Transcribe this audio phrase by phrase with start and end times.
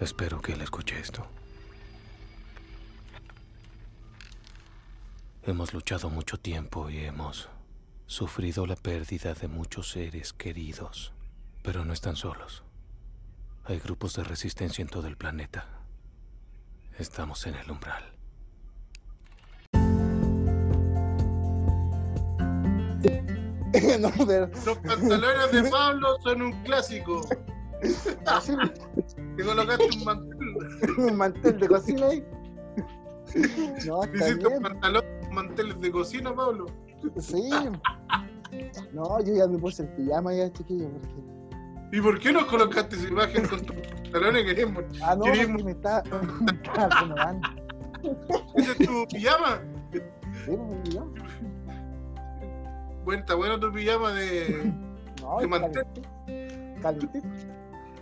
[0.00, 1.26] Espero que él escuche esto.
[5.42, 7.48] Hemos luchado mucho tiempo y hemos
[8.06, 11.12] sufrido la pérdida de muchos seres queridos,
[11.62, 12.62] pero no están solos.
[13.64, 15.66] Hay grupos de resistencia en todo el planeta.
[16.98, 18.12] Estamos en el umbral.
[24.66, 27.26] Los pantalones de Pablo son un clásico.
[29.36, 30.56] Te colocaste un mantel.
[30.98, 32.24] un mantel de cocina ahí.
[33.86, 34.62] No, está Hiciste un bien.
[34.62, 36.66] pantalón, manteles de cocina, Pablo.
[37.18, 37.48] Sí.
[38.92, 41.14] No, yo ya me puse el pijama ya, chiquillo, porque...
[41.92, 44.44] ¿Y por qué no colocaste esa imagen con tus pantalones?
[44.44, 46.02] Queríamos, Ah, no, porque me está...
[46.40, 47.48] me está renovando.
[48.54, 49.60] ¿Ese es tu pijama?
[49.92, 50.00] Sí,
[50.46, 51.10] pues, mi pijama.
[53.04, 54.72] Bueno, está bueno tu pijama de.
[55.22, 55.84] No, ¿De mantel?
[56.82, 57.28] calentito.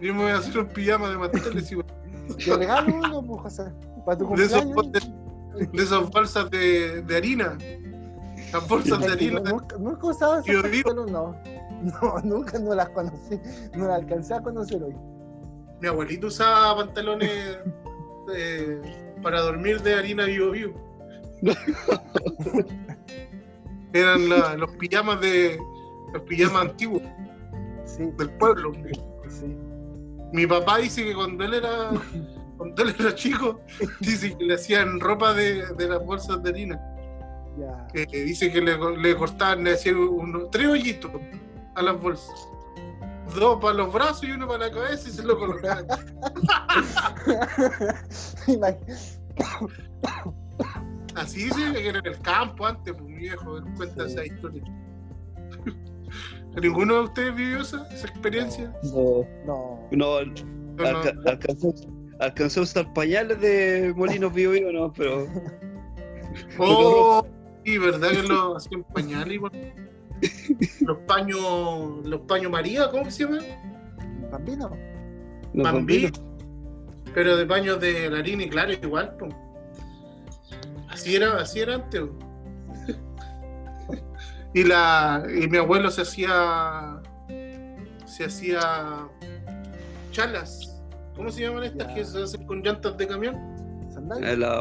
[0.05, 1.87] Yo me voy a hacer un pijama de manteles igual.
[2.45, 3.73] Te regalo uno, pues, José.
[4.05, 7.57] Para tu De esos, de, esas bolsas de, de harina.
[8.52, 9.41] Las bolsas de harina.
[9.41, 11.35] Nunca, nunca he usado esas no.
[11.85, 13.38] No, nunca no las conocí.
[13.74, 14.95] No las alcancé a conocer hoy.
[15.80, 17.59] Mi abuelito usaba pantalones
[18.35, 18.80] eh,
[19.23, 20.74] para dormir de harina vivo vivo.
[23.95, 25.59] Eran la- los pijamas de
[26.13, 27.02] los pijamas antiguos
[27.87, 28.73] Sí, del pueblo.
[30.35, 30.40] Sí.
[30.40, 31.90] Mi papá dice que cuando él era
[32.57, 33.60] cuando él era chico,
[34.01, 36.80] dice que le hacían ropa de, de las bolsas de harina.
[37.93, 39.96] Que dice que le, le cortaban, le hacían
[40.51, 41.10] tres hoyitos
[41.77, 42.35] a las bolsas.
[43.35, 45.87] Dos para los brazos y uno para la cabeza y se lo colocaban.
[51.15, 54.62] Así dice que era en el campo antes, pues mi viejo, él cuenta esa historia.
[56.60, 58.73] ¿Ninguno de ustedes vivió esa, esa experiencia?
[58.85, 59.27] No.
[59.47, 60.24] No, No,
[60.77, 60.85] no.
[60.87, 61.74] alca- alcanzó,
[62.21, 65.27] alcanzó a usar pañales de Molinos Bio Bio, no, pero
[66.59, 67.25] Oh,
[67.65, 69.53] sí, ¿verdad que lo hacían pañales igual?
[70.81, 73.41] Los paños, los paños María, ¿cómo se llaman?
[74.33, 74.71] Bambino.
[75.53, 76.21] los bomberos.
[77.15, 79.34] pero de paños de la harina y claro, igual, pues.
[80.89, 82.03] Así era, así era antes.
[84.54, 87.00] Y la y mi abuelo se hacía
[88.06, 89.09] se hacía
[90.12, 90.81] chalas.
[91.16, 91.94] ¿Cómo se llaman estas Ya.
[91.94, 93.37] que se hacen con llantas de camión?
[93.92, 94.32] Sandalias.
[94.32, 94.60] Eh, la-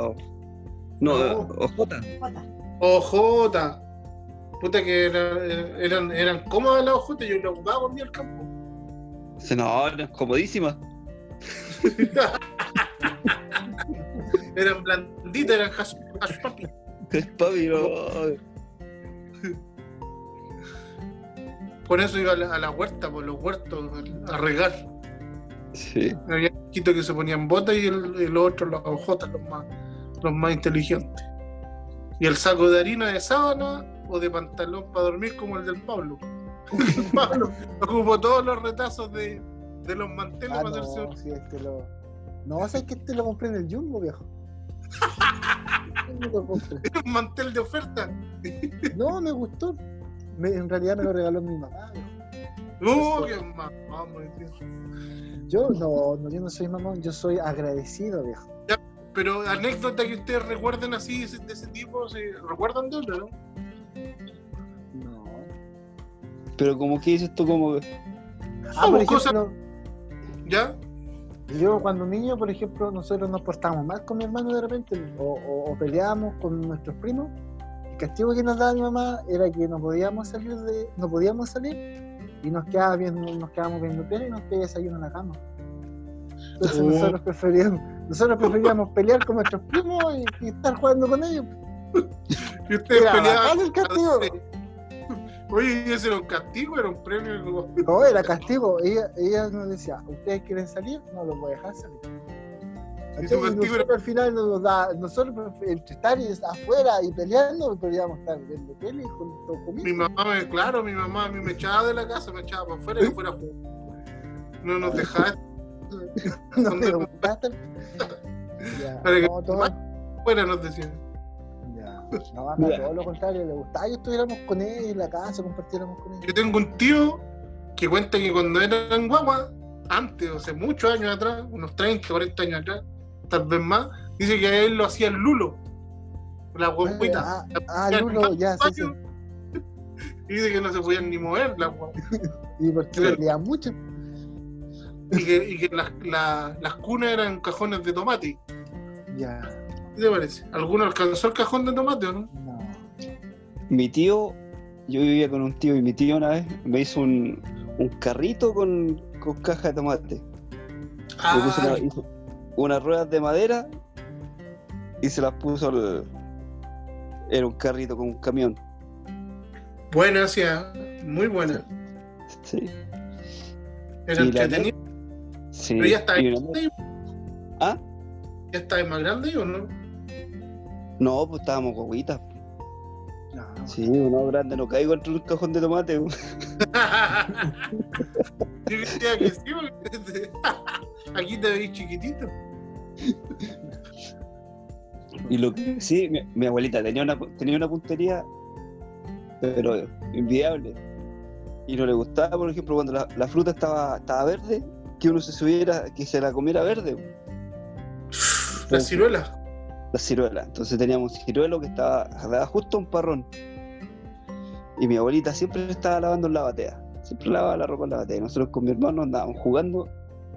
[0.99, 1.25] No, No.
[1.25, 2.01] eh, ojota.
[2.79, 3.79] Ojota.
[4.61, 5.45] Puta que era-
[5.79, 8.43] eran, eran cómodas las ojotas, yo las ocupaba con al campo.
[9.39, 10.75] Sí, No, eran comodísimas.
[14.55, 16.63] eran blanditas, eran hash, hash papi.
[17.37, 17.77] Papi, no.
[21.87, 23.91] Por eso iba a la, a la huerta, por los huertos,
[24.31, 24.73] a, regar.
[25.73, 26.13] Sí.
[26.29, 29.65] Había chiquitos que se ponían botas y el, el otro las los más,
[30.21, 31.25] los más inteligentes.
[32.19, 35.81] Y el saco de harina de sábana o de pantalón para dormir como el del
[35.81, 36.17] Pablo.
[36.71, 37.51] El Pablo
[37.81, 39.41] ocupó todos los retazos de,
[39.83, 41.85] de los manteles Ah, para hacerse no, sí, este lo...
[42.45, 44.25] No, sabes que este lo compré en el Jumbo, viejo.
[46.19, 46.77] No lo compré.
[47.05, 48.09] un mantel de oferta.
[48.95, 49.75] No, me gustó.
[50.37, 51.91] Me- en realidad me lo regaló mi mamá.
[52.81, 53.53] ¡Uh, qué bien!
[55.47, 58.49] Yo no, no, yo no soy mamón, yo soy agradecido, viejo.
[59.13, 63.17] Pero anécdota que ustedes recuerden así de ese, de ese tipo, ¿se recuerdan de otra,
[63.17, 63.27] no?
[64.93, 65.23] No.
[66.57, 67.75] Pero como que dices tú, como
[68.75, 69.53] Ah, por cosas- ejemplo,
[70.47, 70.75] ¿Ya?
[71.59, 75.33] yo cuando niño, por ejemplo, nosotros nos portábamos mal con mi hermano de repente, o,
[75.33, 77.27] o- o peleábamos con nuestros primos.
[77.93, 81.49] El castigo que nos daba mi mamá era que no podíamos salir de, no podíamos
[81.51, 81.75] salir
[82.41, 85.33] y nos quedaba viendo, nos quedábamos viendo tele y nos pedía desayuno en la cama.
[86.55, 86.83] Entonces Oh.
[86.89, 91.45] nosotros preferíamos, nosotros preferíamos pelear con nuestros primos y, y estar jugando con ellos.
[92.69, 93.59] Y ustedes Era peleaban.
[93.59, 94.19] el castigo.
[95.51, 96.79] Oye, ¿y ese era un castigo?
[96.79, 97.69] ¿Era un premio?
[97.85, 98.79] No, era castigo.
[98.81, 100.99] Ella, ella nos decía, ¿ustedes quieren salir?
[101.13, 101.99] No los voy a dejar salir.
[103.17, 109.03] Al final nos da, nosotros entre estar y afuera y peleando, podríamos estar viendo tele
[109.03, 109.83] junto conmigo.
[109.83, 112.65] Mi mamá, me, claro, mi mamá a mí me echaba de la casa, me echaba
[112.65, 113.37] para afuera y fuera a.
[114.63, 115.35] No nos dejaba
[116.57, 117.49] no me gustaste.
[118.81, 119.63] Ya, Para que- no, todo,
[120.23, 120.91] fuera, nos decían.
[121.75, 122.07] ya.
[122.33, 126.01] No, a todo lo contrario, le gustaba que estuviéramos con él en la casa, compartiéramos
[126.01, 126.19] con él.
[126.27, 127.19] Yo tengo un tío
[127.75, 129.51] que cuenta que cuando eran guagua,
[129.89, 132.83] antes, o sea, muchos años atrás, unos 30, 40 años atrás,
[133.37, 133.89] tal vez más,
[134.19, 135.55] dice que a él lo hacía el lulo.
[136.55, 137.23] La guaguita.
[137.25, 138.81] Ah, ah, Lulo, ya, sí, sí.
[140.29, 141.91] Y dice que no se podían ni mover la guagua.
[142.59, 143.15] Y porque Claro.
[143.17, 143.71] peleaban mucho.
[145.11, 148.37] y que, y que las, la- las cunas eran cajones de tomate.
[149.17, 149.41] Ya.
[149.95, 150.45] ¿Qué te parece?
[150.53, 152.19] ¿Alguno alcanzó el cajón de tomate o no?
[152.45, 152.59] No.
[153.69, 154.33] Mi tío,
[154.87, 157.41] yo vivía con un tío y mi tío una vez me hizo un,
[157.79, 160.15] un carrito con, con caja de tomate.
[160.15, 162.05] Le puso Ah, una- hizo
[162.55, 163.67] unas ruedas de madera
[165.01, 166.03] y se las puso al.
[167.29, 168.55] Era un carrito con un camión.
[169.91, 170.41] buena, sí,
[171.05, 171.63] muy buena.
[172.43, 172.69] Sí.
[174.07, 174.77] Era la entretenido.
[175.51, 175.75] sí.
[175.75, 176.27] Pero ya está ahí.
[176.33, 176.49] una-
[177.59, 177.77] ¿Ah?
[178.51, 179.67] ¿Ya está más grande o no?
[180.99, 182.19] No, pues estábamos guaguitas.
[183.33, 183.43] No.
[183.67, 185.95] Sí, uno grande no caigo entre un cajón de tomate.
[188.69, 188.77] Yo
[189.17, 190.29] que sí, porque
[191.15, 192.27] aquí te veis chiquitito.
[195.29, 198.23] Y lo que sí, mi, mi abuelita tenía una, tenía una puntería,
[199.41, 200.73] pero inviable.
[201.67, 204.63] Y no le gustaba, por ejemplo, cuando la, la fruta estaba, estaba verde,
[204.99, 206.95] que uno se subiera, que se la comiera verde,
[208.69, 209.43] La ciruela.
[209.93, 210.43] la ciruela.
[210.43, 213.25] Entonces teníamos un ciruelo que estaba, daba justo un parrón.
[214.79, 216.79] Y mi abuelita siempre estaba lavando en la batea.
[217.03, 218.17] Siempre lavaba la ropa en la batea.
[218.17, 219.87] Y nosotros con mi hermano andábamos jugando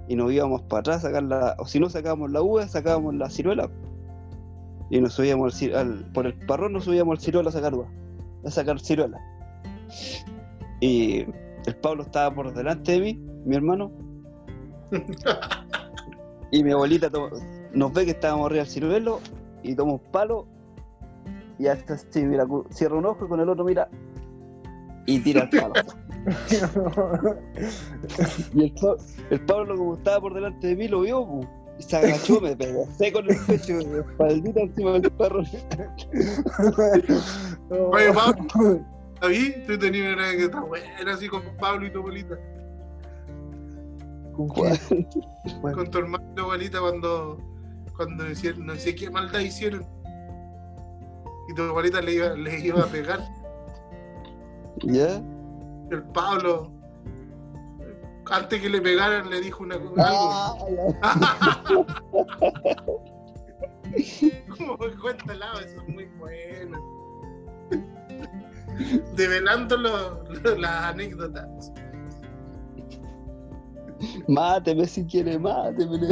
[0.09, 1.57] y nos íbamos para atrás a sacar la.
[1.59, 3.69] O si no sacábamos la uva, sacábamos la ciruela.
[4.91, 7.89] Y nos subíamos al, al- por el parrón, nos subíamos al ciruelo a sacar uva.
[8.45, 9.19] A sacar ciruela.
[10.81, 11.21] Y
[11.67, 13.15] el Pablo estaba por delante de mí,
[13.45, 13.91] mi hermano.
[16.53, 17.11] y mi abuelita
[17.75, 19.21] nos ve que estábamos arriba del ciruelo
[19.63, 20.47] y toma un palo
[21.59, 23.89] y hace así, mira, cierra un ojo y con el otro mira
[25.07, 25.75] y tira el palo.
[28.55, 28.75] y el,
[29.31, 31.47] el Pablo, como estaba por delante de mí, lo vio pu,
[31.79, 35.43] y se agachó, me pegó seco en el pecho, de espaldita encima del perro.
[37.71, 38.85] Oye, Pablo.
[39.21, 42.39] David, tú tenías una que está buena así con Pablo y tu abuelita.
[44.35, 44.49] ¿Con?
[44.51, 47.39] Bueno, Con tu hermano y tu abuelita cuando,
[47.97, 49.87] cuando hicieron, no sé qué maldad hicieron.
[51.49, 53.21] Y tu abuelita le iba, le iba a pegar.
[54.83, 55.23] ¿Ya?
[55.91, 56.71] El Pablo,
[58.31, 60.05] antes que le pegaran, le dijo una cosa.
[60.05, 60.55] Ah,
[64.59, 66.79] Como cuéntala, eso es muy bueno.
[69.15, 71.73] Develando lo- lo- las anécdotas.
[74.29, 76.09] Máteme si quiere, máteme.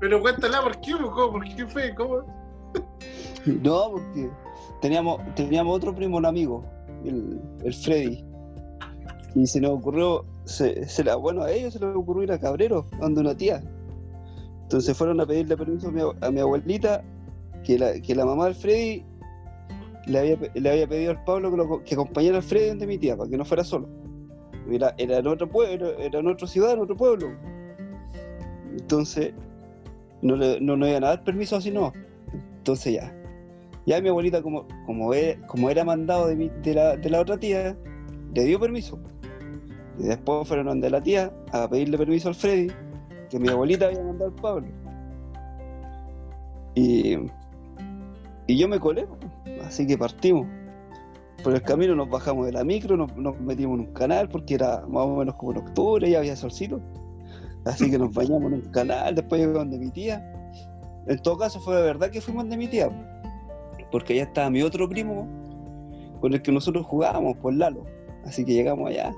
[0.00, 0.92] Pero cuéntala, ¿por qué?
[0.92, 1.32] ¿Cómo?
[1.32, 1.94] ¿Por qué fue?
[1.94, 2.22] ¿Cómo?
[3.46, 4.30] No, porque
[4.80, 6.64] teníamos, teníamos otro primo, un amigo,
[7.04, 8.24] el, el Freddy.
[9.34, 12.86] Y se nos ocurrió, se, la- bueno, a ellos se les ocurrió ir a Cabrero,
[13.00, 13.62] donde una tía.
[14.62, 17.02] Entonces fueron a pedirle permiso a mi, a mi abuelita,
[17.64, 19.04] que la, que la mamá del Freddy
[20.06, 22.98] le había, le había pedido al Pablo que, lo- que acompañara al Freddy donde mi
[22.98, 23.88] tía, para que no fuera solo.
[24.70, 27.28] Era, era en otro pueblo, era en otra ciudad, en otro pueblo.
[28.72, 29.32] Entonces,
[30.22, 31.92] no le no, nos iban a dar permiso así no.
[32.58, 33.14] Entonces ya.
[33.88, 37.74] Ya mi abuelita, como, como, era, como era mandado de, la, otra tía,
[38.34, 38.98] le dio permiso.
[39.98, 42.70] Y después fueron donde la tía a pedirle permiso al Freddy,
[43.30, 44.66] que mi abuelita había mandado al Pablo.
[46.74, 47.16] Y,
[48.46, 49.06] y yo me colé,
[49.64, 50.46] así que partimos.
[51.42, 54.56] Por el camino nos bajamos de la micro, nos, nos metimos en un canal, porque
[54.56, 56.78] era más o menos como en octubre, ya había solcito.
[57.64, 60.30] Así que nos bañamos en un canal, después llegamos de mi tía.
[61.06, 62.90] En todo caso fue de verdad que fuimos de mi tía,
[63.90, 65.28] porque allá estaba mi otro primo
[66.20, 67.84] con el que nosotros jugábamos, por Lalo.
[68.24, 69.14] Así que llegamos allá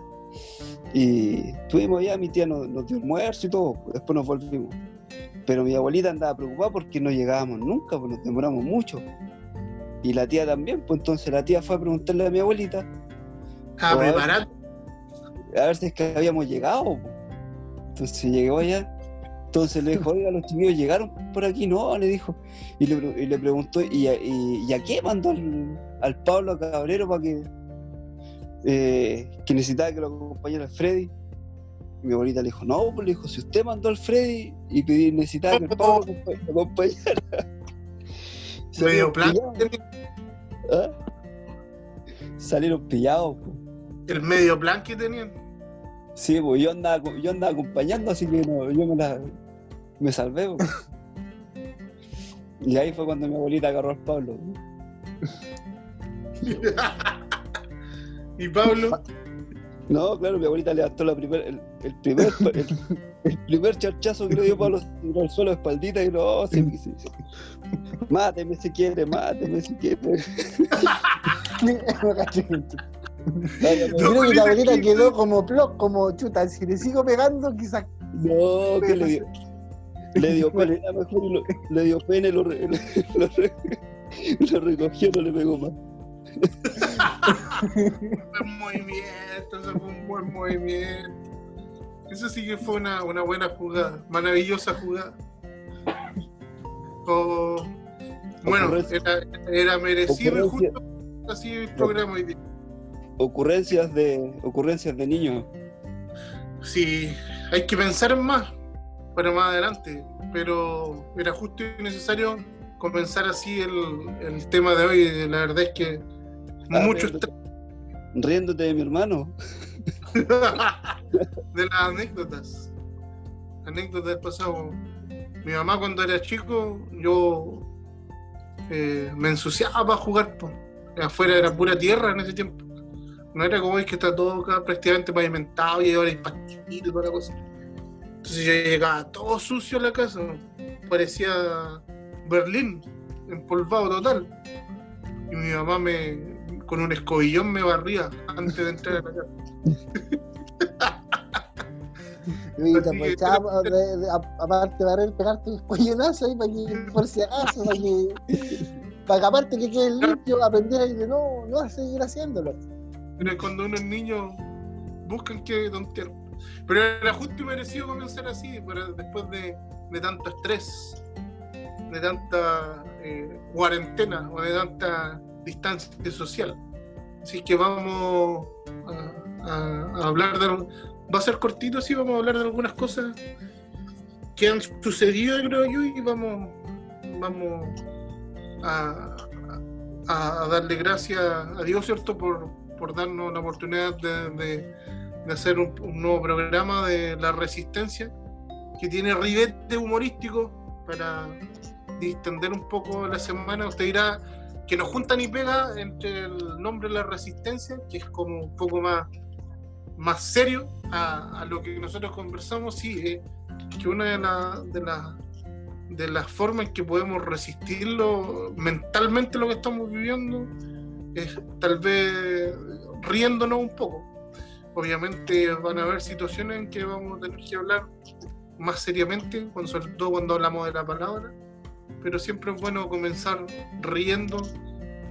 [0.93, 4.75] y estuvimos allá, mi tía nos, nos dio almuerzo y todo, después nos volvimos.
[5.47, 9.01] Pero mi abuelita andaba preocupada porque no llegábamos nunca, pues nos demoramos mucho.
[10.03, 12.87] Y la tía también, pues entonces la tía fue a preguntarle a mi abuelita
[13.81, 14.13] Joder.
[14.13, 14.51] preparando.
[15.57, 16.99] a ver si es que habíamos llegado.
[17.89, 18.97] Entonces llegó allá.
[19.51, 22.37] Entonces le dijo, oiga, los chiquillos llegaron por aquí, no, le dijo.
[22.79, 26.23] Y le, pre- y le preguntó, ¿y a, y- y a qué mandó al, al
[26.23, 27.43] Pablo Cabrero para que,
[28.65, 31.11] eh, que necesitaba que lo acompañara el Freddy?
[32.01, 34.85] Y mi abuelita le dijo, no, pues le dijo, si usted mandó al Freddy y
[34.85, 37.49] pedí, necesitaba que el Pablo lo acompa- lo acompañara.
[38.81, 39.35] Medio plan.
[40.73, 40.91] ¿ah?
[42.39, 43.37] Salieron pillados.
[43.37, 43.53] po.
[44.07, 45.33] El medio plan que tenían.
[46.15, 49.21] Sí, pues yo andaba, yo andaba acompañando, así que no, yo me la
[50.01, 50.47] me salvé.
[50.47, 50.57] po.
[52.63, 54.39] Y ahí fue cuando mi abuelita agarró al Pablo.
[58.39, 59.03] y Pablo,
[59.89, 62.67] No, claro, mi abuelita levantó la primer, el, el primer el,
[63.25, 66.63] el primer charchazo que le dio Pablo tiró al suelo de espaldita y no, sí,
[66.79, 67.09] sí, sí.
[68.09, 69.99] Máteme si quiere, máteme si quiere.
[73.27, 76.49] Yo creo que la abuelita quedó como plop, como chuta.
[76.49, 77.85] Si le sigo pegando, quizás.
[78.15, 79.27] No, que le dio.
[80.15, 82.69] Le dio pena, a lo mejor y lo- le dio pena y lo, re-
[83.15, 83.53] lo, re-
[84.51, 85.71] lo recogió, no le pegó más.
[88.33, 91.11] buen movimiento, ese fue un buen movimiento.
[92.11, 95.15] Eso sí que fue una, una buena jugada, maravillosa jugada.
[97.07, 97.65] Oh,
[98.45, 100.83] bueno, era, era merecido y justo
[101.29, 102.37] así el programa hoy día.
[103.23, 105.45] Ocurrencias de, ocurrencias de niños.
[106.63, 107.15] Sí,
[107.53, 108.53] hay que pensar en más
[109.15, 112.39] para más adelante, pero era justo y necesario
[112.79, 115.29] comenzar así el, el tema de hoy.
[115.29, 116.01] La verdad es que
[116.73, 117.33] Ah, mucho riéndote,
[118.15, 119.35] riéndote de mi hermano.
[120.15, 122.73] de las anécdotas.
[123.67, 124.71] Anécdotas del pasado.
[125.45, 127.61] Mi mamá cuando era chico, yo
[128.71, 130.39] eh, me ensuciaba para jugar.
[130.39, 130.53] po.
[131.03, 132.65] Afuera era pura tierra en ese tiempo.
[133.35, 136.81] No era como hoy que está todo acá prácticamente pavimentado y ahora hay pastitos y
[136.83, 137.33] toda la cosa.
[138.03, 140.21] Entonces yo llegaba todo sucio a la casa.
[140.89, 141.31] Parecía
[142.29, 142.83] Berlín,
[143.29, 144.29] empolvado total.
[145.31, 146.31] Y mi mamá me
[146.67, 150.21] con un escobillón me barría antes de entrar a la casa.
[152.59, 156.37] Y te Así que- aprovechaba, de- de- a- aparte de barrer, pegarte un pollonazo ahí
[156.37, 158.15] para que, por si acaso, para que,
[159.07, 162.55] para que aparte que quede limpio, aprender y de no, no a seguir haciéndolo.
[163.21, 164.31] Pero cuando uno es niño,
[165.07, 166.11] buscan que tontear.
[166.67, 169.55] Pero era justo y merecido comenzar así, pero después de,
[169.91, 171.03] de tanto estrés,
[171.93, 176.57] de tanta eh, cuarentena o de tanta distancia social.
[177.23, 178.49] Así que vamos
[179.45, 180.49] a, hablar de.
[181.15, 183.15] Va a ser cortito, sí, vamos a hablar de algunas cosas
[184.35, 186.49] que han sucedido, creo yo, y vamos,
[187.21, 187.69] vamos
[188.63, 189.15] a,
[190.09, 192.49] a- a darle gracias a Dios, ¿cierto?, por,
[192.81, 194.75] por darnos la oportunidad de, de-
[195.33, 198.11] hacer un, nuevo programa de la resistencia
[198.81, 200.51] que tiene ribete humorístico
[200.87, 201.29] para
[202.01, 203.69] distender un poco la semana.
[203.69, 204.19] Usted dirá
[204.67, 208.81] que nos junta ni pega entre el nombre la resistencia, que es como un poco
[208.81, 209.07] más,
[209.99, 213.23] más serio a, lo que nosotros conversamos, sí, eh,
[213.81, 215.17] que una de, la- de, la-
[215.91, 220.47] de las formas en que podemos resistirlo mentalmente lo que estamos viviendo
[221.15, 222.55] es tal vez
[223.03, 224.05] riéndonos un poco.
[224.75, 227.87] Obviamente van a haber situaciones en que vamos a tener que hablar
[228.59, 231.33] más seriamente, sobre todo cuando hablamos de la palabra,
[232.03, 233.47] pero siempre es bueno comenzar
[233.81, 234.43] riendo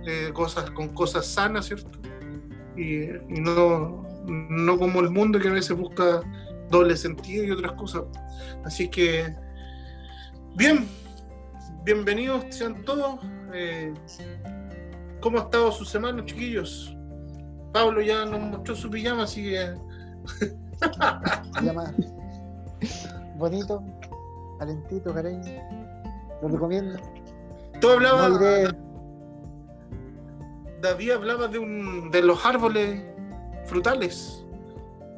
[0.05, 1.99] eh, cosas, con cosas sanas, ¿cierto?
[2.77, 6.21] Y, y no, no como el mundo que a veces busca
[6.69, 8.03] doble sentido y otras cosas.
[8.63, 9.35] Así que,
[10.55, 10.87] bien,
[11.83, 13.19] bienvenidos sean todos.
[13.53, 13.93] eh,
[15.21, 16.95] ¿Cómo ha estado su semana, chiquillos?
[17.73, 19.75] Pablo ya nos mostró su pijama, así que
[21.61, 21.93] llama
[23.37, 23.83] bonito,
[24.57, 25.43] calentito, cariño.
[26.41, 26.99] Lo recomiendo.
[27.81, 28.89] tú hablabas, No
[30.81, 33.03] David hablaba de, un, de los árboles
[33.65, 34.45] frutales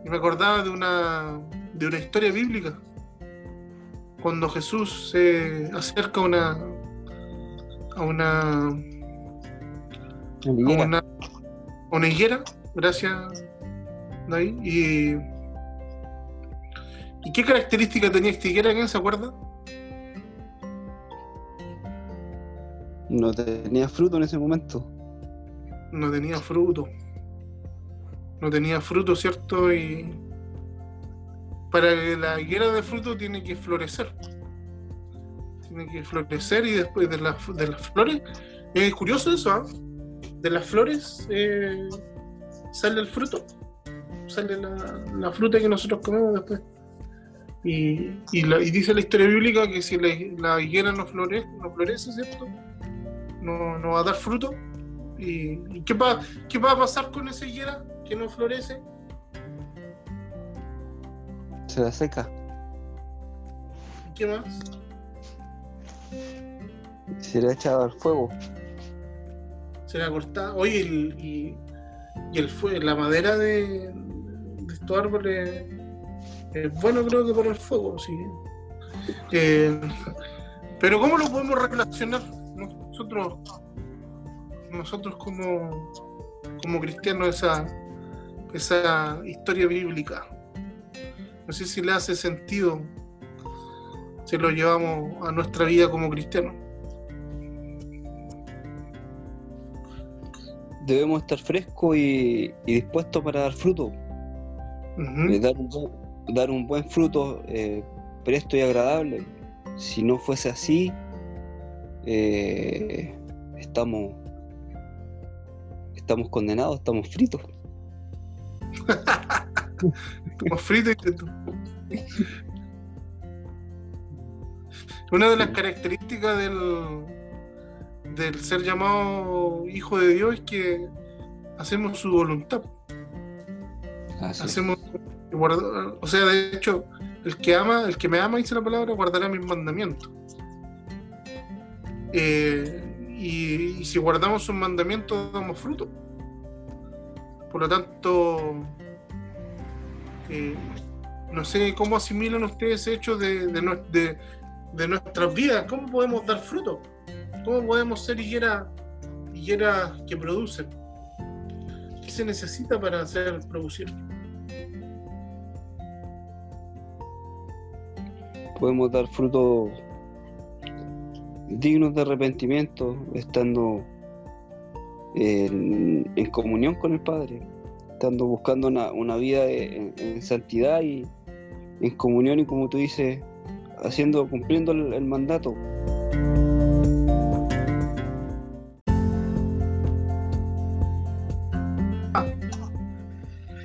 [0.03, 1.39] y me acordaba de una,
[1.73, 2.79] de una historia bíblica.
[4.21, 6.57] Cuando Jesús se acerca a una,
[7.95, 8.71] a una,
[11.91, 12.43] una, higuera,
[12.75, 13.13] gracias
[14.27, 15.11] David, y,
[17.25, 18.73] ¿y qué característica tenía esta higuera?
[18.73, 19.33] ¿Quién se acuerda?
[23.09, 24.85] No tenía fruto en ese momento.
[25.91, 26.87] no tenía fruto.
[28.39, 29.71] No tenía fruto, ¿cierto?
[29.73, 30.09] Y
[31.71, 34.13] para que la higuera de fruto tiene que florecer.
[35.67, 38.21] Tiene que florecer y después de, las- de las flores.
[38.73, 39.65] Es curioso eso, ¿ah?
[40.41, 41.87] De las flores eh,
[42.71, 43.45] sale el fruto.
[44.27, 46.61] Sale la, la fruta que nosotros comemos después.
[47.63, 51.47] Y, y la- y dice la historia bíblica que si la, la higuera no florece,
[51.61, 52.47] no florece, ¿cierto?
[53.41, 54.51] No, no va a dar fruto.
[55.19, 56.19] ¿Y, y qué, va,
[56.49, 58.81] qué va a pasar con esa higuera que no florece?
[61.67, 62.27] Se la seca.
[64.09, 64.59] ¿Y qué más?
[67.19, 68.29] Se le echa al fuego.
[69.91, 70.53] Será cortada.
[70.55, 71.57] Oye, el- y,
[72.31, 75.65] y el fue la madera de, de estos árboles
[76.53, 78.11] es bueno, creo que para el fuego, sí.
[79.31, 79.79] Eh,
[80.79, 82.21] pero ¿cómo lo podemos relacionar
[82.55, 83.39] nosotros,
[84.71, 85.91] nosotros como,
[86.61, 87.65] como cristianos esa,
[88.53, 90.25] esa historia bíblica?
[91.47, 92.81] No sé si le hace sentido
[94.25, 96.53] si lo llevamos a nuestra vida como cristianos.
[100.85, 103.91] Debemos estar frescos y, y dispuestos para dar fruto.
[104.97, 105.69] Eh, dar, un,
[106.33, 107.83] dar un buen fruto eh,
[108.23, 109.25] presto y agradable.
[109.77, 110.91] Si no fuese así,
[112.05, 113.15] eh,
[113.57, 114.13] estamos,
[115.95, 117.41] estamos condenados, estamos fritos.
[120.39, 121.25] Como frito y teto.
[125.11, 127.05] Una de las características del,
[128.15, 130.87] del ser llamado hijo de Dios es que
[131.57, 132.61] hacemos su voluntad.
[134.21, 134.43] Así.
[134.43, 134.77] Hacemos
[135.31, 136.83] guarda- o sea, de hecho,
[137.25, 140.09] el que ama, el que me ama, dice la palabra, guardará mis mandamientos.
[142.13, 142.83] Eh,
[143.17, 145.87] y, y si guardamos sus mandamientos, damos fruto.
[147.51, 148.55] Por lo tanto,
[150.29, 150.55] eh,
[151.31, 154.17] no sé cómo asimilan ustedes ese hecho de, de, nue- de-
[154.73, 155.65] de nuestras vidas.
[155.69, 156.81] ¿Cómo podemos dar fruto?
[157.43, 158.67] ¿Cómo podemos ser higuera,
[159.33, 160.67] higuera que producen?
[162.03, 163.87] ¿Qué se necesita para hacer producir?
[168.59, 169.71] Podemos dar frutos
[171.47, 173.83] dignos de arrepentimiento, estando
[175.15, 177.41] en, comunión con el Padre,
[177.93, 181.07] estando buscando una, una vida en, santidad y
[181.81, 183.19] en comunión y como tú dices,
[183.79, 185.55] haciendo, cumpliendo el mandato.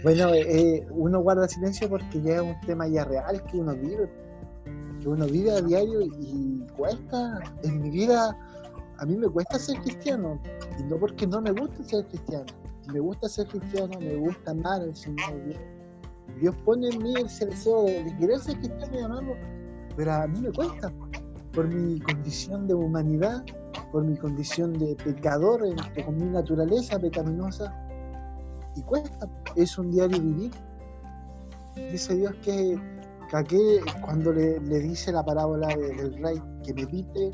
[0.07, 4.09] Bueno, eh, uno guarda silencio porque ya es un tema ya real que uno vive,
[5.01, 7.41] que uno vive a diario y cuesta.
[7.65, 8.39] En mi vida,
[8.99, 10.41] a mí me cuesta ser cristiano,
[10.79, 12.47] y no porque no me gusta ser cristiano.
[12.93, 15.45] Me gusta ser cristiano, me gusta amar al Señor.
[15.45, 15.59] Dios,
[16.41, 19.35] Dios pone en mí ese deseo de, de querer ser cristiano y amarlo,
[19.97, 20.93] pero a mí me cuesta,
[21.53, 23.45] por mi condición de humanidad,
[23.91, 27.75] por mi condición de pecador, en- con mi naturaleza pecaminosa
[28.77, 30.51] y cuesta, es un diario vivir.
[31.91, 32.81] Dice Dios que,
[33.31, 37.31] que aquel, cuando le, le dice la parábola de- del rey que medite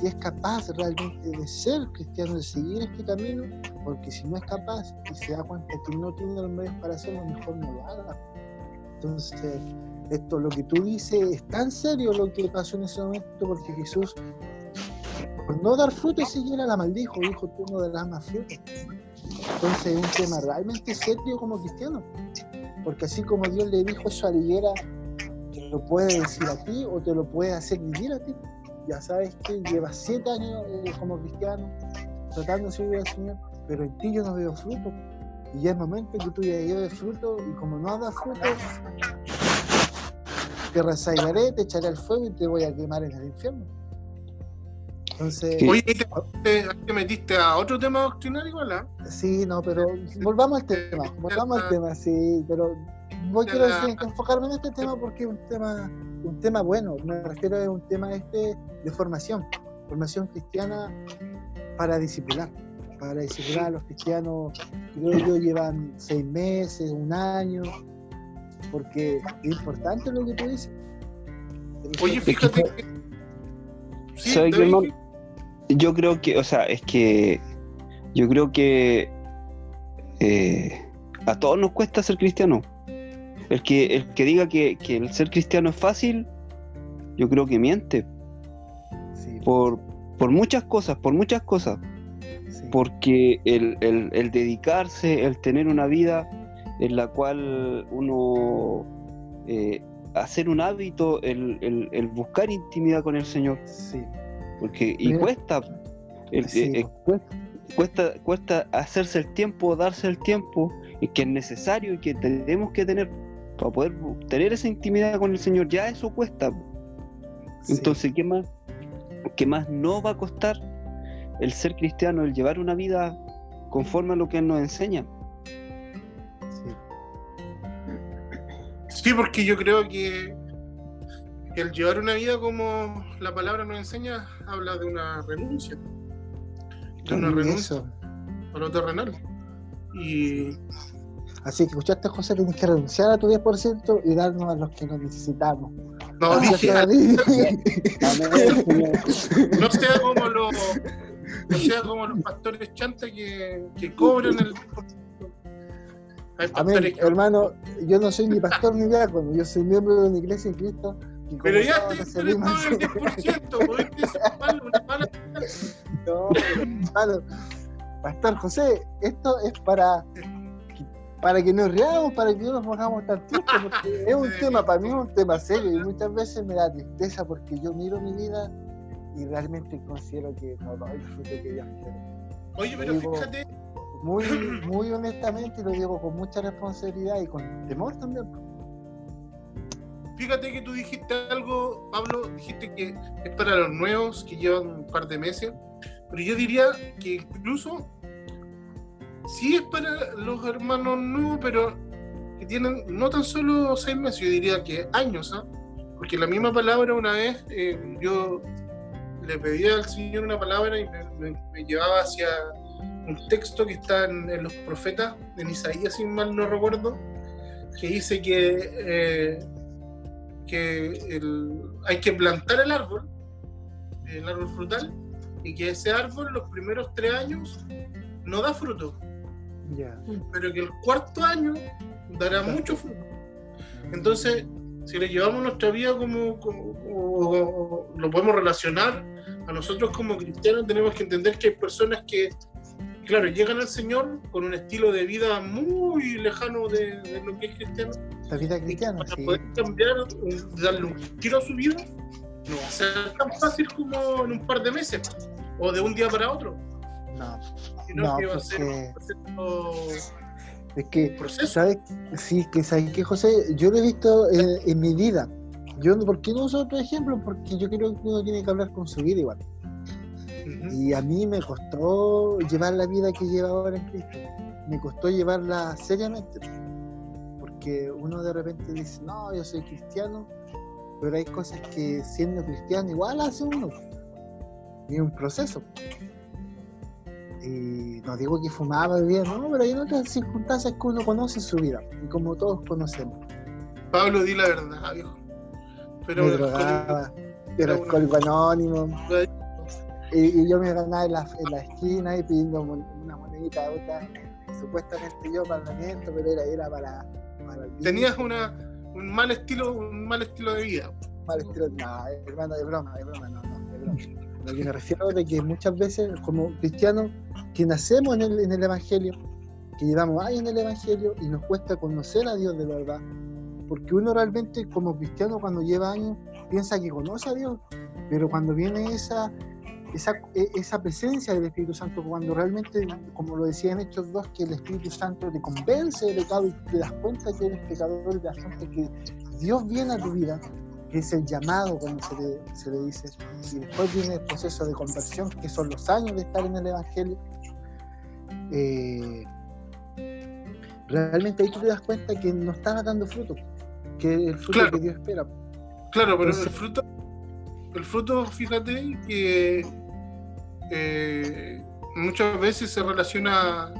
[0.00, 3.44] si es capaz realmente de ser cristiano, de seguir este camino,
[3.84, 6.94] porque si no es capaz y se da cuenta que no tiene los medios para
[6.94, 8.16] hacerlo, mejor no lo haga.
[8.94, 9.60] Entonces,
[10.08, 13.74] esto, lo que tú dices, es tan serio lo que pasó en ese momento, porque
[13.74, 14.14] Jesús,
[15.46, 18.54] por no dar fruto, siquiera la maldijo, dijo, tú no darás más fruto.
[19.54, 22.02] Entonces es un tema realmente serio como cristiano.
[22.84, 24.68] Porque así como Dios le dijo eso a la higuera,
[25.52, 28.34] te lo puede decir a ti o te lo puede hacer vivir a ti.
[28.88, 31.70] Ya sabes que llevas siete años eh, como cristiano,
[32.34, 34.92] tratando de servir al Señor, pero en ti yo no veo fruto.
[35.54, 38.40] Y ya es momento que tú ya lleves fruto y como no das fruto,
[40.74, 43.64] te rezaigaré, te echaré al fuego y te voy a quemar en el infierno.
[45.14, 45.68] Entonces, Sí.
[45.68, 45.94] Oye, te,
[46.42, 48.86] te- te metiste a otro tema doctrinario, igual, ¿ah?
[49.08, 49.86] Sí, no, pero
[50.22, 52.74] volvamos al tema, volvamos al tema, sí, pero
[53.30, 55.90] voy quiero decir, enfocarme en este tema porque es un tema,
[56.24, 59.44] un tema bueno, me refiero a un tema este de formación,
[59.88, 60.92] formación cristiana
[61.78, 62.50] para discipular,
[62.98, 64.52] para discipular a los cristianos,
[64.94, 67.62] creo yo llevan seis meses, un año,
[68.72, 70.70] porque es importante lo que tú dices.
[72.02, 72.84] Oye, fíjate que.
[74.16, 75.03] Sí, ¿Sabe qué, David, hermano?
[75.68, 77.40] Yo creo que, o sea, es que
[78.14, 79.08] yo creo que
[80.20, 80.82] eh,
[81.26, 82.60] a todos nos cuesta ser cristiano.
[83.50, 86.26] El que, el que diga que, que el ser cristiano es fácil,
[87.16, 88.06] yo creo que miente.
[89.14, 89.78] Sí, Por,
[90.18, 91.78] por muchas cosas, por muchas cosas.
[92.48, 96.28] sí, Porque el, el- el dedicarse, el tener una vida
[96.80, 98.84] en la cual uno
[99.46, 99.82] eh,
[100.14, 103.58] hacer un hábito, el, el- el buscar intimidad con el Señor.
[103.66, 104.00] sí,
[104.64, 105.18] Porque, y Mira.
[105.18, 105.60] cuesta.
[106.32, 107.36] El- sí, eh, eh, cuesta.
[107.76, 110.72] cuesta, cuesta hacerse el tiempo, darse el tiempo,
[111.02, 113.10] y que es necesario y que tenemos que tener
[113.58, 113.92] para poder
[114.30, 116.50] tener esa intimidad con el Señor, ya eso cuesta.
[117.60, 117.74] Sí.
[117.74, 118.50] Entonces, ¿qué más,
[119.36, 120.56] ¿qué más no va a costar
[121.40, 123.14] el ser cristiano, el llevar una vida
[123.68, 125.04] conforme a lo que Él nos enseña?
[126.40, 126.74] sí.
[128.88, 130.33] Sí, porque yo creo que
[131.60, 135.76] el llevar una vida como la palabra nos enseña habla de una renuncia.
[137.04, 137.86] De una renuncia eso.
[138.54, 139.12] a lo terrenal.
[139.94, 140.56] Y
[141.44, 144.86] Así que escuchaste, José, tienes que renunciar a tu 10% y darnos a los que
[144.86, 145.70] nos necesitamos.
[146.18, 146.72] no dije,
[149.60, 150.54] no sea como los
[151.48, 154.54] no sea como los pastores chanta que, que cobran el
[156.36, 157.52] hay Amén, pastores que- hermano,
[157.86, 160.98] yo no soy ni pastor ni diácono, yo soy miembro de una iglesia en Cristo.
[161.42, 162.88] Pero ya servimos- interesado en el
[163.20, 163.90] 10%, ¿podés
[164.40, 165.08] malo, una mala
[166.06, 166.28] No,
[166.60, 167.22] hermano,
[168.02, 170.04] Pastor José, esto es para,
[171.22, 174.64] para que nos riamos, para que no nos pongamos tan tristes, porque es un tema,
[174.64, 178.00] para mí es un tema serio y muchas veces me da tristeza porque yo miro
[178.00, 178.50] mi vida
[179.16, 182.14] y realmente considero que no doy el fruto que Dios quiere.
[182.56, 183.46] Oye, pero Digo, fíjate,
[184.02, 184.24] Muy,
[184.66, 188.30] muy honestamente lo digo con mucha responsabilidad y con temor también.
[190.16, 194.86] Fíjate que tú dijiste algo, Pablo, dijiste que es para los nuevos que llevan un
[194.86, 195.52] par de meses,
[196.10, 196.66] pero yo diría
[197.00, 197.90] que incluso
[199.26, 201.76] sí es para los hermanos nuevos, pero
[202.38, 205.44] que tienen no tan solo seis meses, yo diría que años, ¿ah?
[205.96, 208.42] Porque la misma palabra una vez eh, yo
[209.26, 210.86] le pedía al Señor una palabra y
[211.18, 212.28] me, llevaba hacia
[213.06, 216.98] un texto que está en, en los profetas, en Isaías, si mal no recuerdo,
[217.80, 219.38] que dice que, eh,
[220.46, 223.08] que el- hay que plantar el árbol,
[224.06, 224.92] el árbol frutal,
[225.42, 227.64] y que ese árbol los primeros tres años
[228.24, 228.98] no da fruto,
[229.74, 229.98] Ya.
[230.32, 231.54] pero que el cuarto año
[232.18, 233.04] dará mucho fruto.
[233.92, 234.46] Entonces,
[234.86, 239.04] si le llevamos nuestra vida como, como- o- o lo podemos relacionar
[239.46, 242.30] a nosotros como cristianos, tenemos que entender que hay personas que,
[243.04, 247.46] claro, llegan al Señor con un estilo de vida muy lejano de, de lo que
[247.46, 247.92] es cristiano,
[248.30, 249.24] La vida cristiana, para sí.
[249.24, 249.96] poder cambiar,
[250.62, 251.76] darle un giro a su vida,
[252.48, 252.88] no va a ser
[253.18, 255.02] tan fácil como en un par de meses,
[255.58, 256.56] o de un día para otro,
[257.16, 257.38] No,
[257.86, 260.14] sino No, que va a ser un proceso-
[260.76, 261.46] es que proceso.
[261.46, 261.78] ¿Sabes?
[262.16, 265.28] Sí, que sabes que José, yo lo he visto en, en mi vida.
[265.78, 267.20] Yo, ¿Por qué no uso otro ejemplo?
[267.24, 269.38] Porque yo creo que uno tiene que hablar con su vida igual.
[270.70, 274.18] Y a mí me costó llevar la vida que llevo ahora en Cristo.
[274.68, 276.40] Me costó llevarla seriamente.
[277.40, 280.26] Porque uno de repente dice, no, yo soy cristiano,
[281.00, 283.68] pero hay cosas que siendo cristiano igual hace uno.
[284.88, 285.62] Y es un proceso.
[287.42, 291.44] Y no digo que fumaba, bebía, no, pero hay otras circunstancias que uno conoce en
[291.44, 291.80] su vida.
[292.02, 293.18] Y como todos conocemos.
[293.90, 295.14] Pablo, di la verdad, viejo.
[296.06, 297.12] Pero me el drogaba,
[297.58, 298.88] era alcohólico anónimo.
[300.12, 304.08] Y, y yo me ganaba en la, en la esquina y pidiendo una monedita otra,
[304.60, 307.06] supuestamente yo para el pero era, era para,
[307.46, 308.56] para el tenías una,
[308.94, 310.92] un mal estilo, un mal estilo de vida.
[311.26, 311.68] mal estilo.
[311.68, 314.24] No, hermano, de broma, de broma, no, no, de broma.
[314.46, 317.10] Lo que me refiero es de que muchas veces, como cristianos,
[317.54, 319.14] que nacemos en el, en el Evangelio,
[319.78, 323.00] que llevamos años en el Evangelio y nos cuesta conocer a Dios de verdad,
[323.68, 326.16] porque uno realmente como cristiano cuando lleva años
[326.50, 327.58] piensa que conoce a Dios,
[328.10, 329.32] pero cuando viene esa,
[329.94, 334.28] esa, e- esa presencia del Espíritu Santo, cuando realmente, como lo decía en Hechos 2,
[334.36, 338.16] que el Espíritu Santo te convence de pecado y te das cuenta que eres pecador
[338.16, 338.90] y te das cuenta que
[339.40, 340.40] Dios viene a tu vida,
[340.90, 343.08] que es el llamado, como se le, se le dice,
[343.52, 346.66] y después viene el proceso de conversión, que son los años de estar en el
[346.66, 347.18] Evangelio.
[348.52, 349.24] eh,
[350.88, 353.34] realmente ahí tú te das cuenta que no estaba dando fruto,
[353.98, 354.70] que el fruto Claro.
[354.72, 355.26] que Dios espera.
[355.92, 356.82] Claro, pero el fruto,
[357.74, 359.64] el fruto, fíjate que
[360.76, 361.62] eh,
[361.96, 363.72] muchas veces se relaciona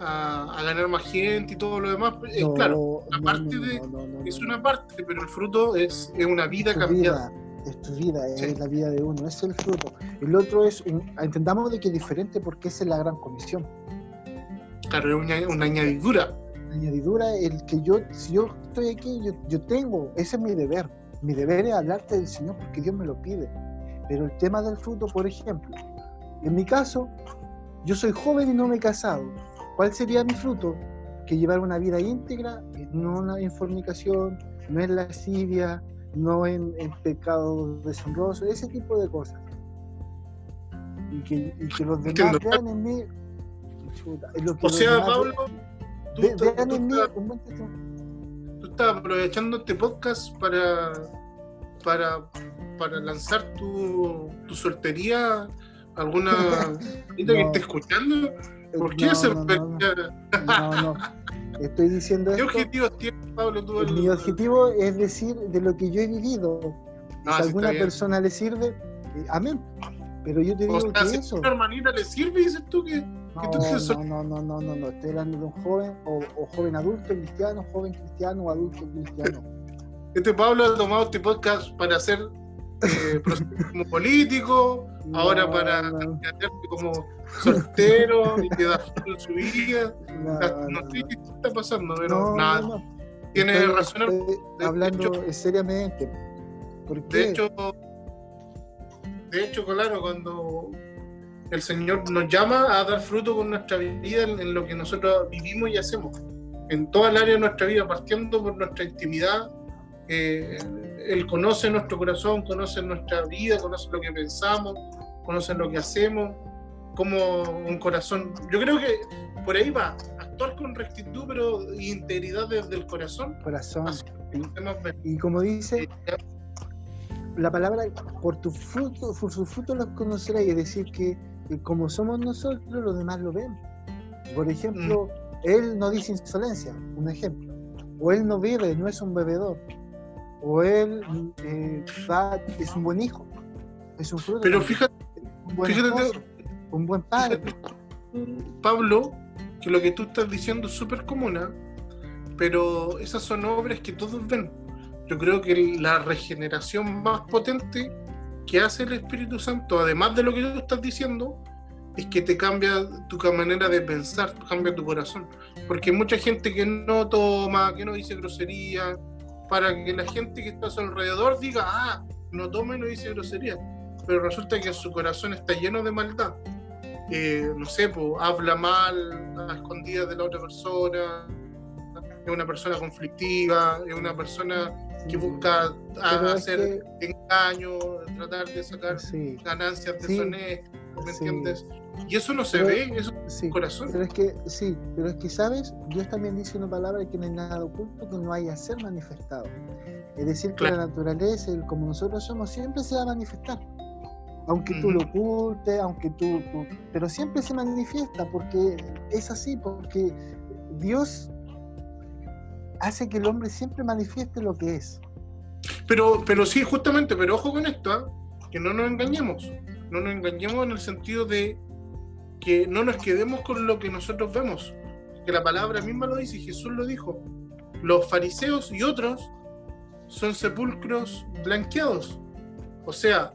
[0.00, 2.14] a, a ganar más gente y todo lo demás.
[2.32, 6.26] Eh, claro, la no, parte de- no, es una parte, pero el fruto es, es
[6.26, 7.28] una vida es cambiada.
[7.30, 8.54] vida, es tu vida, es Sí.
[8.56, 9.92] la vida de uno, es el fruto.
[10.20, 10.82] El otro es,
[11.22, 13.66] entendamos de que es diferente porque esa es la gran comisión.
[14.90, 16.36] Claro, es una, una añadidura.
[16.68, 20.54] La añadidura, el que yo, si yo estoy aquí, yo, yo tengo, ese es mi
[20.54, 20.90] deber.
[21.22, 23.48] Mi deber es hablarte del Señor porque Dios me lo pide.
[24.08, 25.74] Pero el tema del fruto, por ejemplo,
[26.44, 27.08] en mi caso,
[27.84, 29.24] yo soy joven y no me he casado.
[29.76, 30.74] ¿Cuál sería mi fruto?
[31.26, 35.82] Que llevar una vida íntegra, no una informicación, no en lascivia,
[36.14, 39.40] no en, en pecado deshonroso, ese tipo de cosas.
[41.10, 43.02] Y que, y que los demás vean en mí.
[43.94, 45.34] chuta, es lo que O sea, demás Pablo,
[46.14, 47.40] tú, ve- tú- vean tú en mí un
[48.60, 50.92] tú estás aprovechando este podcast para,
[51.84, 52.28] para,
[52.78, 55.46] para lanzar tu, tu soltería
[55.96, 56.32] alguna
[57.16, 58.32] gente que esté escuchando.
[58.76, 60.94] ¿Por qué No, hacer no, no.
[61.60, 62.46] Estoy diciendo ¿Qué esto.
[62.46, 63.64] objetivos tienes, Pablo?
[63.64, 66.60] Tú Mi objetivo es decir de lo que yo he vivido.
[67.24, 69.60] Si a alguna persona le sirve, eh, amén.
[70.24, 71.36] Pero yo te O digo sea, que si eso.
[71.36, 73.00] una hermanita le sirve, dices tú que.
[73.00, 73.42] No,
[74.04, 74.88] no, no, no, no, no.
[74.88, 79.42] Estoy hablando de un joven o, o joven adulto cristiano, joven cristiano o adulto cristiano.
[80.14, 82.18] Este Pablo ha tomado este podcast para hacer
[82.82, 83.22] eh,
[83.70, 86.92] como político, ahora para candidatearse como
[87.42, 89.94] soltero y que da en su vida.
[90.68, 92.82] no, sé qué está pasando, pero nada.
[93.32, 94.02] Tiene Estoy- razón.
[94.02, 96.10] estoy de hablando hecho- seriamente.
[96.86, 97.16] ¿Por qué?
[97.18, 97.48] De hecho,
[99.30, 100.70] de hecho, claro, cuando
[101.50, 105.28] el Señor nos llama a dar fruto con nuestra vida en, en lo que nosotros
[105.30, 106.20] vivimos y hacemos.
[106.70, 109.50] En toda el área de nuestra vida, partiendo por nuestra intimidad,
[110.08, 110.56] eh,
[111.06, 114.74] Él conoce nuestro corazón, conoce nuestra vida, conoce lo que pensamos,
[115.24, 116.34] conoce lo que hacemos,
[116.96, 118.32] como un corazón.
[118.52, 118.96] Yo creo que
[119.44, 123.36] por ahí va, actuar con rectitud, pero integridad desde el corazón.
[123.42, 123.86] Corazón.
[124.82, 124.96] Ver.
[125.04, 126.16] Y como dice Eh,
[127.36, 127.84] la palabra,
[128.20, 131.16] por tu fruto, por sus frutos los conoceréis, es decir, que
[131.48, 133.56] que como somos nosotros, los demás lo ven.
[134.34, 135.08] Por ejemplo,
[135.44, 137.54] él no dice insolencia, un ejemplo.
[138.00, 139.58] O él no bebe, no es un bebedor.
[140.46, 141.00] O él
[141.42, 143.26] eh, va- es un buen hijo.
[143.98, 144.40] Es un fruto.
[144.42, 144.92] Pero fíjate,
[145.48, 146.22] un buen fíjate- esposo,
[146.70, 147.40] un buen padre.
[148.62, 149.12] Pablo,
[149.60, 151.38] que lo que tú estás diciendo es súper común,
[152.36, 154.50] pero esas son obras que todos ven.
[155.08, 157.90] Yo creo que la regeneración más potente
[158.46, 161.42] que hace el Espíritu Santo, además de lo que tú estás diciendo,
[161.96, 165.26] es que te cambia tu manera de pensar, cambia tu corazón.
[165.68, 168.96] Porque hay mucha gente que no toma, que no dice grosería,
[169.48, 172.86] para que la gente que está a su alrededor diga, ah, no toma y no
[172.86, 173.56] dice grosería.
[174.06, 176.34] Pero resulta que su corazón está lleno de maldad.
[177.10, 181.26] Eh, no sé, pues, habla mal a escondidas de la otra persona,
[182.26, 184.72] es una persona conflictiva, es una persona
[185.08, 185.64] que busca
[186.02, 187.78] a- es hacer engaño,
[188.16, 190.08] tratar de sacar Sí, ganancias Sí.
[190.08, 190.70] deshonestas,
[191.04, 191.24] ¿me Sí.
[192.08, 193.50] Y eso no se Pero- ve, eso es sí.
[193.50, 193.88] corazón.
[193.92, 195.72] Pero es que, sí, pero es que, ¿sabes?
[195.88, 198.82] Dios también dice una palabra que no hay nada oculto que no haya a ser
[198.82, 199.44] manifestado.
[200.16, 203.58] Es decir, que la naturaleza, el- como nosotros somos, siempre se va a manifestar.
[204.46, 208.76] Aunque tú lo ocultes, aunque tú, tú- Pero siempre se manifiesta porque
[209.10, 210.12] es así, porque
[210.78, 211.30] Dios
[212.80, 215.00] hace que el hombre siempre manifieste lo que es.
[215.88, 218.04] Pero, pero sí, justamente, pero ojo con esto, ¿ah?
[218.50, 219.50] que no nos engañemos.
[219.90, 221.58] No nos engañemos en el sentido de
[222.44, 224.74] que no nos quedemos con lo que nosotros vemos.
[225.24, 227.22] Que la palabra misma lo dice Jesús lo dijo.
[227.82, 229.30] Los fariseos y otros
[230.08, 232.20] son sepulcros blanqueados.
[232.84, 233.32] O sea,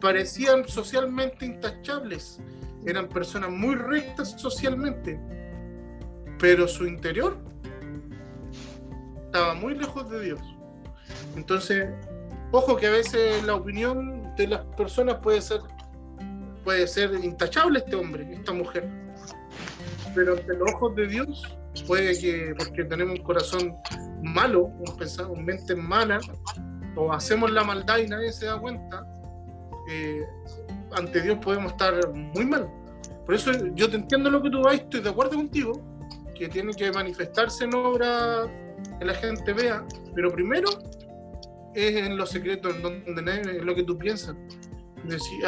[0.00, 2.40] parecían socialmente intachables.
[2.84, 5.18] Eran personas muy rectas socialmente.
[6.38, 7.38] Pero su interior
[9.24, 10.40] estaba muy lejos de Dios.
[11.36, 11.88] Entonces,
[12.52, 15.60] ojo que a veces la opinión de las personas puede ser
[16.64, 18.88] puede ser intachable este hombre, esta mujer.
[20.14, 23.76] Pero ante los ojos de Dios puede que porque tenemos un corazón
[24.22, 26.18] malo, un pensado, mente mala,
[26.96, 29.04] o hacemos la maldad y nadie se da cuenta,
[29.90, 30.22] eh,
[30.92, 32.68] ante Dios podemos estar muy mal.
[33.26, 35.72] Por eso yo te entiendo lo que tú vas, estoy de acuerdo contigo,
[36.34, 38.46] que tiene que manifestarse en obra
[38.98, 40.68] que la gente vea, pero primero
[41.74, 44.36] es en lo secreto, en donde nadie- en lo que tú piensas.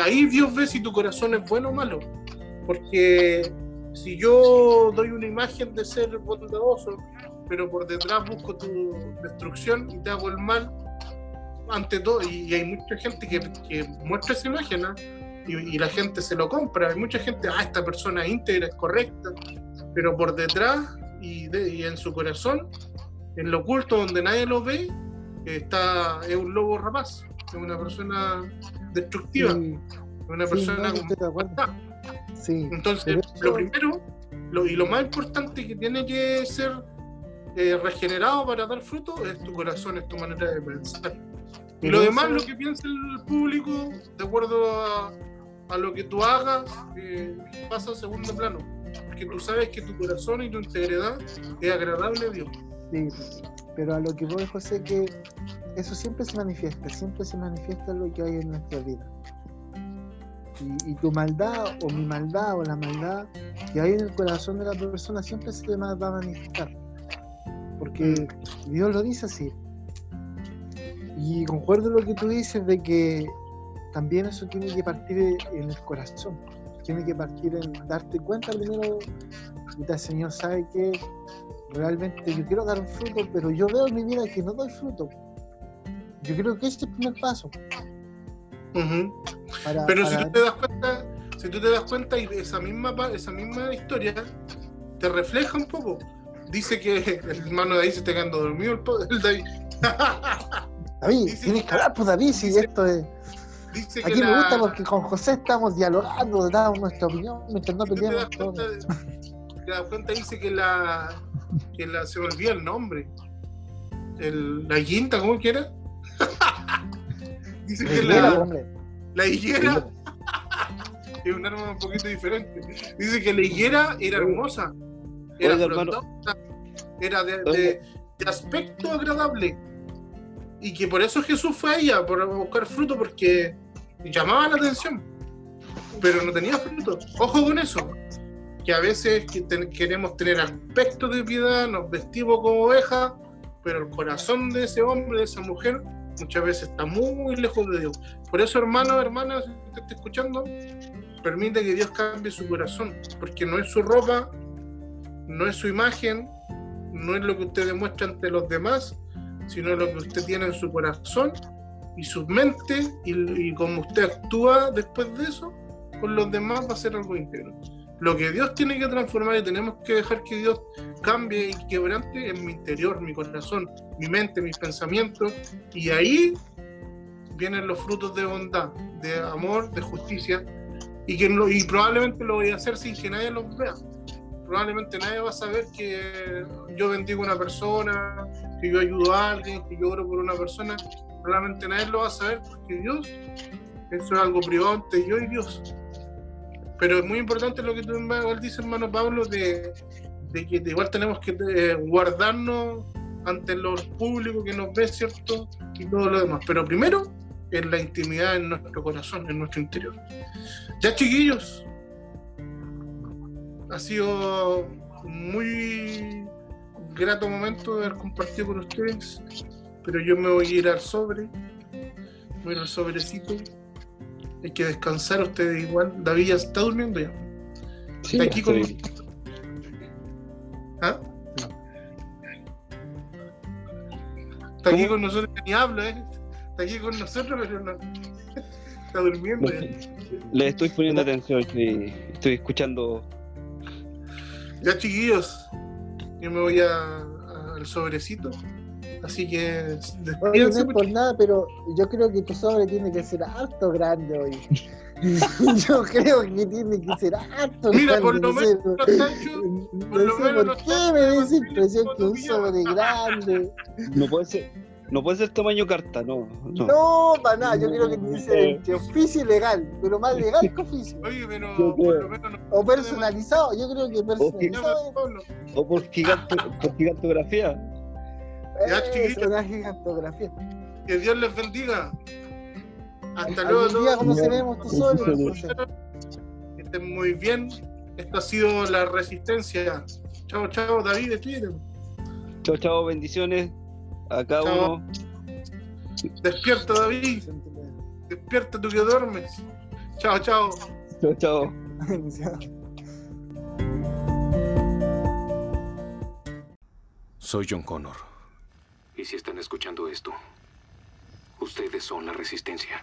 [0.02, 2.00] Ahí Dios ve si tu corazón es bueno o malo.
[2.66, 3.52] Porque
[3.94, 6.96] si yo doy una imagen de ser bondadoso,
[7.48, 10.70] pero por detrás busco tu destrucción y te hago el mal,
[11.70, 14.94] ante todo, y, hay mucha gente que, muestra esa imagen, ¿ah?
[15.46, 16.90] y, y la gente se lo compra.
[16.90, 19.30] Hay mucha gente, ah, esta persona es íntegra, es correcta,
[19.94, 22.68] pero por detrás y, de- y en su corazón,
[23.36, 24.88] en lo oculto donde nadie lo ve,
[25.44, 28.42] está, es un lobo rapaz, es una persona
[28.92, 29.78] destructiva, Sí,
[30.22, 31.32] es una sí, persona no, acuerdo.
[31.32, 31.68] maldad.
[32.34, 34.00] Sí, Entonces, lo primero
[34.50, 36.72] lo- y lo más importante que tiene que ser
[37.56, 41.16] eh, regenerado para dar fruto es tu corazón, es tu manera de pensar.
[41.80, 45.12] Y lo demás, lo que piensa el público, de acuerdo a,
[45.70, 46.64] a lo que tú hagas,
[46.98, 47.36] eh,
[47.70, 48.58] pasa a segundo plano.
[49.06, 51.18] Porque tú sabes que tu corazón y tu integridad
[51.60, 52.48] es agradable a Dios.
[52.92, 53.08] Sí,
[53.76, 55.06] pero a lo que voy, José, que
[55.76, 59.06] eso siempre se manifiesta, siempre se manifiesta lo que hay en nuestra vida.
[60.60, 63.26] Y, y tu maldad, o mi maldad, o la maldad
[63.72, 66.74] que hay en el corazón de la persona, siempre se va a manifestar.
[67.78, 68.26] Porque
[68.68, 69.52] Dios lo dice así.
[71.18, 73.26] Y concuerdo lo que tú dices de que
[73.92, 76.38] también eso tiene que partir en el corazón.
[76.84, 78.98] Tiene que partir en darte cuenta primero,
[79.96, 80.92] Señor, ¿sabe que
[81.72, 84.70] realmente yo quiero dar un fruto, pero yo veo en mi vida que no doy
[84.70, 85.08] fruto.
[86.22, 87.50] Yo creo que ese es el primer paso.
[89.64, 91.04] Para, Pero si tú te das cuenta,
[91.38, 94.14] si tú te das cuenta y esa misma esa misma historia
[94.98, 95.98] te refleja un poco.
[96.50, 96.98] Dice que
[97.30, 99.44] el hermano de ahí se está quedando dormido el, el David.
[101.00, 103.04] David, dice tienes que- hablar, pues David, si dice- esto es...
[103.72, 107.84] Dice Aquí me la- gusta porque con José estamos dialogando, damos nuestra opinión, mientras no
[107.84, 108.20] te peleamos.
[108.22, 108.52] das todo.
[108.54, 111.08] cuenta, te das cuenta dice que la
[111.76, 113.08] que la se me olvida el nombre.
[114.18, 115.70] El, la quinta, ¿cómo que era?
[117.66, 118.46] dice que la,
[119.14, 119.86] la higuera
[121.24, 122.60] es un arma un poquito diferente.
[122.98, 124.72] Dice que la higuera era hermosa,
[125.38, 125.92] era hermano.
[125.92, 126.36] frondosa,
[127.00, 127.52] era de, Oiga.
[127.52, 127.80] de-
[128.18, 129.56] de aspecto agradable.
[130.60, 133.54] Y que por eso Jesús fue a ella, por buscar fruto, porque
[134.04, 135.02] llamaba la atención,
[136.00, 136.98] pero no tenía fruto.
[137.18, 137.90] Ojo con eso,
[138.66, 143.12] que a veces que queremos tener aspecto de piedad, nos vestimos como ovejas,
[143.62, 145.80] pero el corazón de ese hombre, de esa mujer,
[146.20, 148.00] muchas veces está muy lejos de Dios.
[148.28, 150.44] Por eso, hermano, hermana, si usted está escuchando,
[151.22, 154.28] permite que Dios cambie su corazón, porque no es su ropa,
[155.28, 156.28] no es su imagen,
[156.92, 158.96] no es lo que usted demuestra ante los demás,
[159.46, 161.32] sino lo que usted tiene en su corazón
[161.96, 165.52] y su mente y, y como usted actúa después de eso
[166.00, 167.54] con los demás va a ser algo íntegro.
[168.00, 170.60] Lo que Dios tiene que transformar y tenemos que dejar que Dios
[171.02, 175.32] cambie y quebrante en mi interior, mi corazón, mi mente, mis pensamientos
[175.72, 176.34] y ahí
[177.36, 178.68] vienen los frutos de bondad,
[179.00, 180.44] de amor, de justicia
[181.06, 183.74] y que y probablemente lo voy a hacer sin que nadie los vea.
[184.44, 186.44] Probablemente nadie va a saber que
[186.76, 188.26] yo bendigo a una persona,
[188.60, 190.76] que yo ayudo a alguien, que yo oro por una persona.
[191.22, 193.08] Probablemente nadie lo va a saber porque Dios,
[193.90, 195.62] eso es algo privado entre yo y Dios.
[196.78, 199.72] Pero es muy importante lo que tú igual dices, hermano Pablo, de,
[200.32, 202.84] que igual tenemos que eh, guardarnos
[203.24, 205.48] ante los públicos que nos ve, ¿cierto?
[205.78, 206.44] Y todo lo demás.
[206.46, 207.04] Pero primero,
[207.50, 209.94] en la intimidad en nuestro corazón, en nuestro interior.
[210.80, 211.64] Ya, chiquillos,
[213.70, 214.68] ha sido
[215.04, 216.24] muy
[216.94, 219.22] grato momento de haber compartido con ustedes,
[219.84, 221.28] pero yo me voy a ir al sobre,
[222.44, 223.34] voy a ir al sobrecito.
[224.44, 225.92] Hay que descansar ustedes igual.
[226.04, 227.12] David ya está durmiendo ya.
[228.02, 228.78] Sí, Está aquí con estoy-
[230.82, 231.00] ¿Ah?
[234.58, 236.04] Está aquí con nosotros, ni habla, ¿eh?
[236.50, 237.72] Está aquí con nosotros, pero no.
[238.86, 239.60] Está durmiendo ya.
[240.32, 243.02] Le estoy poniendo atención, estoy, estoy escuchando.
[244.62, 245.46] Ya, chiquillos,
[246.20, 248.30] yo me voy a- a- al sobrecito.
[249.02, 249.78] Así que
[250.22, 253.70] Oye, no es por nada, pero yo creo que tu sobre tiene que ser harto
[253.72, 254.38] grande hoy.
[255.68, 258.02] yo creo que tiene que ser harto Mira, grande.
[258.02, 258.76] por lo no menos no
[259.90, 263.52] por lo sé menos no por está qué me con impresión que un sobre grande.
[263.94, 264.50] No puede ser,
[264.90, 266.26] no puede ser tamaño carta, no.
[266.44, 266.66] no.
[266.66, 270.50] No, para nada, yo creo que tiene que ser oficio y legal, pero más legal
[270.54, 270.98] que oficio.
[271.04, 272.02] Oye, pero Yo por creo.
[272.02, 272.38] lo menos no.
[272.52, 274.92] O personalizado, yo creo que personalizado.
[275.54, 277.62] O por, giganto, por gigantografía.
[278.68, 279.26] Ya, chiquillos.
[279.26, 280.30] una gigantografía.
[280.86, 281.92] Que Dios les bendiga.
[283.16, 283.68] Hasta luego.
[283.68, 283.96] día todos.
[283.96, 284.68] conoceremos tu.
[286.56, 287.48] Que estén muy bien.
[287.96, 289.84] Esto ha sido la resistencia.
[290.26, 291.54] Chao, chao, David, despídete.
[292.42, 293.50] Chao, chao, bendiciones
[294.10, 294.74] a cada Chao.
[294.74, 294.86] uno.
[296.22, 297.24] Despierta, David.
[298.08, 299.42] Despierta tú que duermes.
[299.98, 300.50] Chao, chao.
[301.00, 301.52] Chao, chao.
[307.18, 308.05] Soy John Connor.
[308.96, 310.12] Y si están escuchando esto,
[311.40, 312.82] ustedes son la resistencia.